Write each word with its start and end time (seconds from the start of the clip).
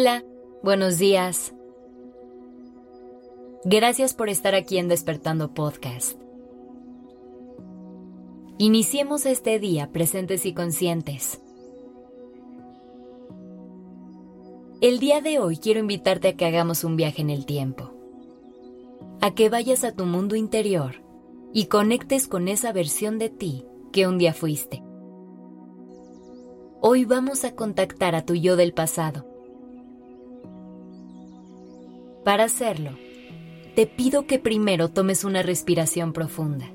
Hola, 0.00 0.24
buenos 0.62 0.96
días. 0.96 1.52
Gracias 3.64 4.14
por 4.14 4.30
estar 4.30 4.54
aquí 4.54 4.78
en 4.78 4.88
Despertando 4.88 5.52
Podcast. 5.52 6.18
Iniciemos 8.56 9.26
este 9.26 9.58
día 9.58 9.92
presentes 9.92 10.46
y 10.46 10.54
conscientes. 10.54 11.42
El 14.80 15.00
día 15.00 15.20
de 15.20 15.38
hoy 15.38 15.58
quiero 15.58 15.80
invitarte 15.80 16.28
a 16.28 16.32
que 16.34 16.46
hagamos 16.46 16.82
un 16.82 16.96
viaje 16.96 17.20
en 17.20 17.28
el 17.28 17.44
tiempo. 17.44 17.92
A 19.20 19.34
que 19.34 19.50
vayas 19.50 19.84
a 19.84 19.92
tu 19.92 20.06
mundo 20.06 20.34
interior 20.34 21.02
y 21.52 21.66
conectes 21.66 22.26
con 22.26 22.48
esa 22.48 22.72
versión 22.72 23.18
de 23.18 23.28
ti 23.28 23.66
que 23.92 24.06
un 24.06 24.16
día 24.16 24.32
fuiste. 24.32 24.82
Hoy 26.80 27.04
vamos 27.04 27.44
a 27.44 27.54
contactar 27.54 28.14
a 28.14 28.24
tu 28.24 28.34
yo 28.34 28.56
del 28.56 28.72
pasado. 28.72 29.29
Para 32.24 32.44
hacerlo, 32.44 32.90
te 33.74 33.86
pido 33.86 34.26
que 34.26 34.38
primero 34.38 34.90
tomes 34.90 35.24
una 35.24 35.42
respiración 35.42 36.12
profunda. 36.12 36.70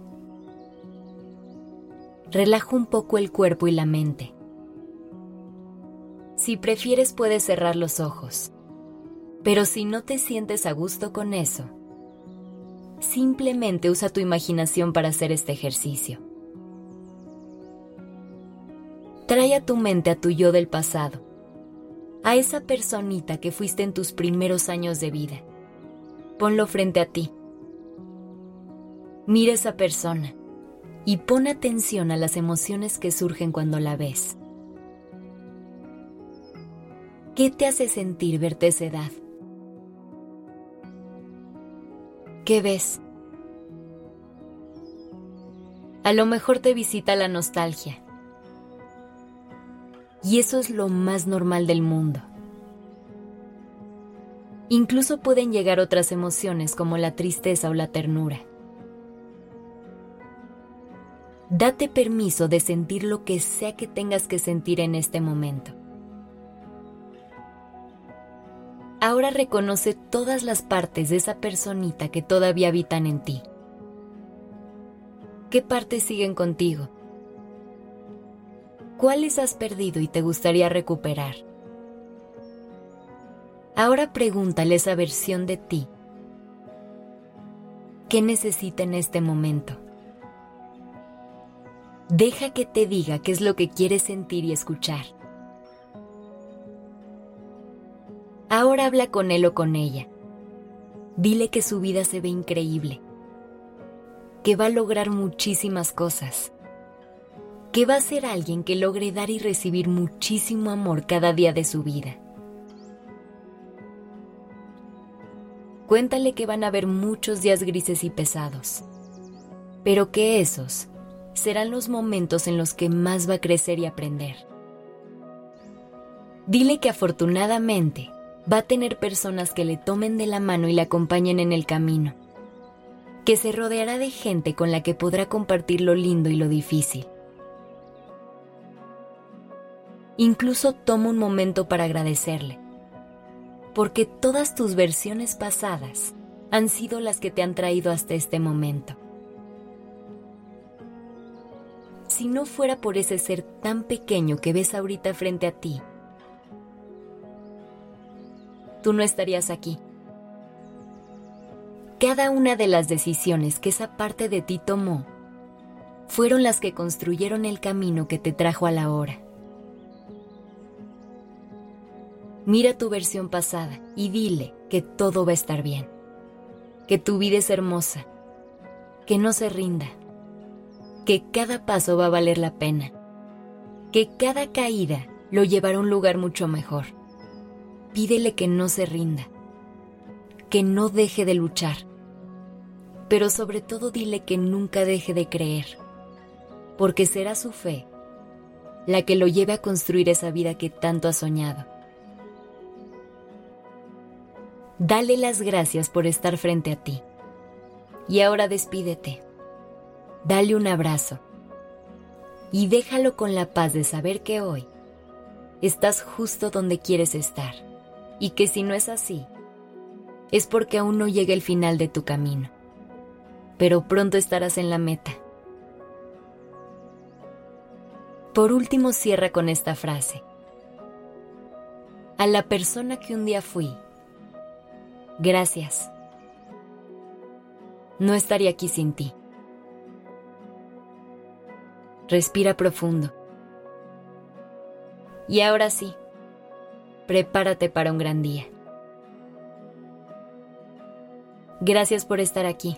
Relaja 2.32 2.76
un 2.76 2.88
poco 2.88 3.18
el 3.18 3.32
cuerpo 3.32 3.68
y 3.68 3.72
la 3.72 3.86
mente. 3.86 4.34
Si 6.36 6.58
prefieres 6.58 7.14
puedes 7.14 7.44
cerrar 7.44 7.76
los 7.76 8.00
ojos, 8.00 8.52
pero 9.44 9.66
si 9.66 9.86
no 9.86 10.04
te 10.04 10.18
sientes 10.18 10.66
a 10.66 10.72
gusto 10.72 11.14
con 11.14 11.34
eso, 11.34 11.70
simplemente 13.00 13.90
usa 13.90 14.10
tu 14.10 14.20
imaginación 14.20 14.92
para 14.92 15.10
hacer 15.10 15.32
este 15.32 15.52
ejercicio. 15.52 16.20
Trae 19.28 19.56
a 19.56 19.66
tu 19.66 19.78
mente 19.78 20.10
a 20.10 20.16
tu 20.16 20.30
yo 20.30 20.52
del 20.52 20.68
pasado, 20.68 21.25
a 22.26 22.36
esa 22.36 22.62
personita 22.62 23.38
que 23.38 23.52
fuiste 23.52 23.84
en 23.84 23.94
tus 23.94 24.12
primeros 24.12 24.68
años 24.68 25.00
de 25.00 25.12
vida. 25.12 25.44
Ponlo 26.40 26.66
frente 26.66 27.00
a 27.00 27.06
ti. 27.06 27.32
Mira 29.28 29.54
esa 29.54 29.78
persona 29.78 30.34
y 31.06 31.18
pon 31.18 31.48
atención 31.48 32.10
a 32.10 32.18
las 32.18 32.36
emociones 32.36 32.98
que 32.98 33.12
surgen 33.12 33.52
cuando 33.52 33.80
la 33.80 33.96
ves. 33.96 34.38
¿Qué 37.36 37.52
te 37.52 37.68
hace 37.68 37.88
sentir 37.88 38.40
verte 38.40 38.68
esa 38.68 38.86
edad? 38.86 39.12
¿Qué 42.44 42.64
ves? 42.64 43.02
A 46.04 46.12
lo 46.12 46.26
mejor 46.26 46.58
te 46.58 46.74
visita 46.74 47.16
la 47.16 47.28
nostalgia 47.28 48.05
y 50.26 50.40
eso 50.40 50.58
es 50.58 50.72
lo 50.72 50.90
más 50.90 51.28
normal 51.28 51.68
del 51.68 51.84
mundo. 51.84 52.20
Incluso 54.70 55.20
pueden 55.20 55.52
llegar 55.52 55.80
otras 55.80 56.12
emociones 56.12 56.74
como 56.74 56.98
la 56.98 57.16
tristeza 57.16 57.70
o 57.70 57.76
la 57.76 57.90
ternura. 57.92 58.42
Date 61.52 61.88
permiso 61.88 62.48
de 62.48 62.60
sentir 62.60 63.04
lo 63.04 63.24
que 63.24 63.40
sea 63.40 63.76
que 63.76 63.86
tengas 63.86 64.28
que 64.28 64.40
sentir 64.40 64.80
en 64.80 64.96
este 64.96 65.22
momento. 65.22 65.74
Ahora 69.00 69.30
reconoce 69.30 69.94
todas 69.94 70.42
las 70.42 70.64
partes 70.64 71.10
de 71.10 71.18
esa 71.18 71.36
personita 71.36 72.08
que 72.08 72.24
todavía 72.24 72.70
habitan 72.70 73.06
en 73.06 73.24
ti. 73.24 73.44
¿Qué 75.52 75.62
partes 75.62 76.02
siguen 76.02 76.34
contigo? 76.34 76.90
¿Cuáles 78.98 79.40
has 79.40 79.56
perdido 79.56 80.00
y 80.00 80.08
te 80.08 80.22
gustaría 80.22 80.70
recuperar? 80.70 81.36
Ahora 83.76 84.14
pregúntale 84.14 84.76
esa 84.76 84.96
versión 84.96 85.46
de 85.46 85.58
ti. 85.58 85.88
¿Qué 88.08 88.22
necesita 88.22 88.84
en 88.84 88.94
este 88.94 89.20
momento? 89.20 89.74
Deja 92.08 92.52
que 92.52 92.66
te 92.66 92.88
diga 92.88 93.20
qué 93.20 93.34
es 93.34 93.42
lo 93.42 93.58
que 93.58 93.70
quieres 93.70 94.04
sentir 94.04 94.46
y 94.46 94.54
escuchar. 94.54 95.06
Ahora 98.48 98.86
habla 98.86 99.08
con 99.08 99.30
él 99.32 99.46
o 99.46 99.54
con 99.54 99.76
ella. 99.76 100.08
Dile 101.18 101.50
que 101.50 101.62
su 101.62 101.82
vida 101.82 102.06
se 102.06 102.22
ve 102.22 102.30
increíble, 102.30 103.02
que 104.44 104.56
va 104.56 104.68
a 104.68 104.70
lograr 104.70 105.10
muchísimas 105.10 105.92
cosas 105.92 106.54
que 107.76 107.86
va 107.86 107.96
a 107.96 108.00
ser 108.00 108.26
alguien 108.26 108.64
que 108.64 108.78
logre 108.78 109.12
dar 109.12 109.30
y 109.30 109.38
recibir 109.38 109.90
muchísimo 109.90 110.70
amor 110.70 111.06
cada 111.06 111.34
día 111.34 111.52
de 111.52 111.66
su 111.66 111.84
vida. 111.84 112.18
Cuéntale 115.86 116.32
que 116.32 116.46
van 116.46 116.64
a 116.64 116.68
haber 116.68 116.88
muchos 116.88 117.42
días 117.42 117.64
grises 117.64 118.06
y 118.06 118.10
pesados, 118.10 118.86
pero 119.84 120.10
que 120.10 120.40
esos 120.40 120.88
serán 121.34 121.70
los 121.70 121.90
momentos 121.90 122.48
en 122.48 122.58
los 122.58 122.74
que 122.74 122.88
más 122.88 123.30
va 123.30 123.34
a 123.34 123.42
crecer 123.42 123.78
y 123.78 123.88
aprender. 123.88 124.38
Dile 126.48 126.78
que 126.78 126.90
afortunadamente 126.90 128.10
va 128.50 128.60
a 128.60 128.62
tener 128.62 129.00
personas 129.00 129.54
que 129.54 129.66
le 129.66 129.76
tomen 129.76 130.18
de 130.18 130.28
la 130.28 130.40
mano 130.40 130.70
y 130.70 130.74
le 130.74 130.82
acompañen 130.82 131.42
en 131.42 131.52
el 131.52 131.66
camino, 131.66 132.14
que 133.26 133.36
se 133.36 133.52
rodeará 133.52 133.98
de 133.98 134.12
gente 134.12 134.56
con 134.56 134.72
la 134.72 134.82
que 134.82 134.96
podrá 134.96 135.26
compartir 135.26 135.82
lo 135.82 135.94
lindo 135.94 136.30
y 136.30 136.38
lo 136.38 136.48
difícil 136.48 137.08
Incluso 140.18 140.74
toma 140.74 141.10
un 141.10 141.18
momento 141.18 141.68
para 141.68 141.84
agradecerle, 141.84 142.58
porque 143.74 144.06
todas 144.06 144.56
tus 144.56 144.76
versiones 144.76 145.36
pasadas 145.36 146.14
han 146.52 146.70
sido 146.70 147.02
las 147.02 147.20
que 147.20 147.32
te 147.32 147.44
han 147.44 147.54
traído 147.54 147.92
hasta 147.92 148.14
este 148.14 148.40
momento. 148.40 148.96
Si 152.08 152.28
no 152.30 152.46
fuera 152.46 152.78
por 152.78 152.98
ese 152.98 153.18
ser 153.18 153.42
tan 153.42 153.84
pequeño 153.84 154.38
que 154.38 154.54
ves 154.54 154.74
ahorita 154.74 155.14
frente 155.14 155.48
a 155.48 155.52
ti, 155.52 155.82
tú 158.82 158.94
no 158.94 159.04
estarías 159.04 159.50
aquí. 159.50 159.80
Cada 162.00 162.30
una 162.30 162.56
de 162.56 162.68
las 162.68 162.88
decisiones 162.88 163.60
que 163.60 163.70
esa 163.70 163.98
parte 163.98 164.30
de 164.30 164.42
ti 164.42 164.62
tomó 164.64 165.06
fueron 166.08 166.44
las 166.44 166.62
que 166.62 166.74
construyeron 166.74 167.44
el 167.44 167.60
camino 167.60 168.08
que 168.08 168.20
te 168.20 168.32
trajo 168.32 168.66
a 168.66 168.72
la 168.72 168.92
hora. 168.92 169.25
Mira 172.46 172.78
tu 172.78 172.90
versión 172.90 173.30
pasada 173.30 173.80
y 173.96 174.10
dile 174.10 174.54
que 174.70 174.84
todo 174.84 175.26
va 175.26 175.32
a 175.32 175.34
estar 175.34 175.64
bien, 175.64 175.90
que 176.88 177.00
tu 177.00 177.18
vida 177.18 177.38
es 177.38 177.50
hermosa, 177.50 178.06
que 179.08 179.18
no 179.18 179.34
se 179.34 179.50
rinda, 179.50 179.88
que 181.06 181.24
cada 181.32 181.66
paso 181.66 181.98
va 181.98 182.06
a 182.06 182.10
valer 182.10 182.38
la 182.38 182.54
pena, 182.54 182.92
que 183.92 184.16
cada 184.18 184.52
caída 184.52 185.08
lo 185.32 185.44
llevará 185.44 185.78
a 185.78 185.80
un 185.82 185.90
lugar 185.90 186.18
mucho 186.18 186.48
mejor. 186.48 186.86
Pídele 187.94 188.36
que 188.36 188.48
no 188.48 188.70
se 188.70 188.86
rinda, 188.86 189.28
que 190.50 190.62
no 190.62 190.90
deje 190.90 191.26
de 191.26 191.34
luchar, 191.34 191.78
pero 193.10 193.32
sobre 193.32 193.62
todo 193.62 193.90
dile 193.90 194.24
que 194.24 194.38
nunca 194.38 194.86
deje 194.86 195.16
de 195.16 195.30
creer, 195.30 195.80
porque 196.78 197.08
será 197.08 197.34
su 197.34 197.52
fe 197.52 197.88
la 198.86 199.02
que 199.02 199.16
lo 199.16 199.26
lleve 199.26 199.54
a 199.54 199.62
construir 199.62 200.10
esa 200.10 200.30
vida 200.30 200.60
que 200.60 200.70
tanto 200.70 201.08
ha 201.08 201.14
soñado. 201.14 201.75
Dale 204.78 205.16
las 205.16 205.42
gracias 205.42 205.90
por 205.90 206.06
estar 206.06 206.38
frente 206.38 206.74
a 206.74 206.76
ti. 206.76 207.02
Y 208.10 208.22
ahora 208.22 208.50
despídete. 208.50 209.24
Dale 210.26 210.56
un 210.56 210.68
abrazo. 210.68 211.20
Y 212.52 212.68
déjalo 212.68 213.16
con 213.16 213.36
la 213.36 213.54
paz 213.54 213.72
de 213.74 213.84
saber 213.86 214.22
que 214.22 214.42
hoy 214.42 214.68
estás 215.62 216.02
justo 216.02 216.50
donde 216.50 216.80
quieres 216.80 217.16
estar. 217.16 217.56
Y 218.20 218.32
que 218.32 218.48
si 218.48 218.64
no 218.64 218.74
es 218.74 218.90
así, 218.90 219.26
es 220.32 220.46
porque 220.46 220.78
aún 220.78 220.98
no 220.98 221.08
llega 221.08 221.34
el 221.34 221.42
final 221.42 221.78
de 221.78 221.88
tu 221.88 222.04
camino. 222.04 222.50
Pero 223.58 223.88
pronto 223.88 224.18
estarás 224.18 224.58
en 224.58 224.70
la 224.70 224.78
meta. 224.78 225.12
Por 228.34 228.52
último, 228.52 228.92
cierra 228.92 229.32
con 229.32 229.48
esta 229.48 229.76
frase. 229.76 230.22
A 232.18 232.28
la 232.28 232.44
persona 232.44 233.00
que 233.00 233.16
un 233.16 233.26
día 233.26 233.42
fui, 233.42 233.74
Gracias. 235.20 235.92
No 238.00 238.14
estaría 238.14 238.50
aquí 238.50 238.68
sin 238.68 238.94
ti. 238.94 239.14
Respira 242.08 242.56
profundo. 242.56 243.14
Y 245.28 245.42
ahora 245.42 245.70
sí, 245.70 245.96
prepárate 247.08 247.70
para 247.70 247.92
un 247.92 247.98
gran 247.98 248.22
día. 248.22 248.46
Gracias 251.62 252.06
por 252.06 252.20
estar 252.20 252.46
aquí. 252.46 252.78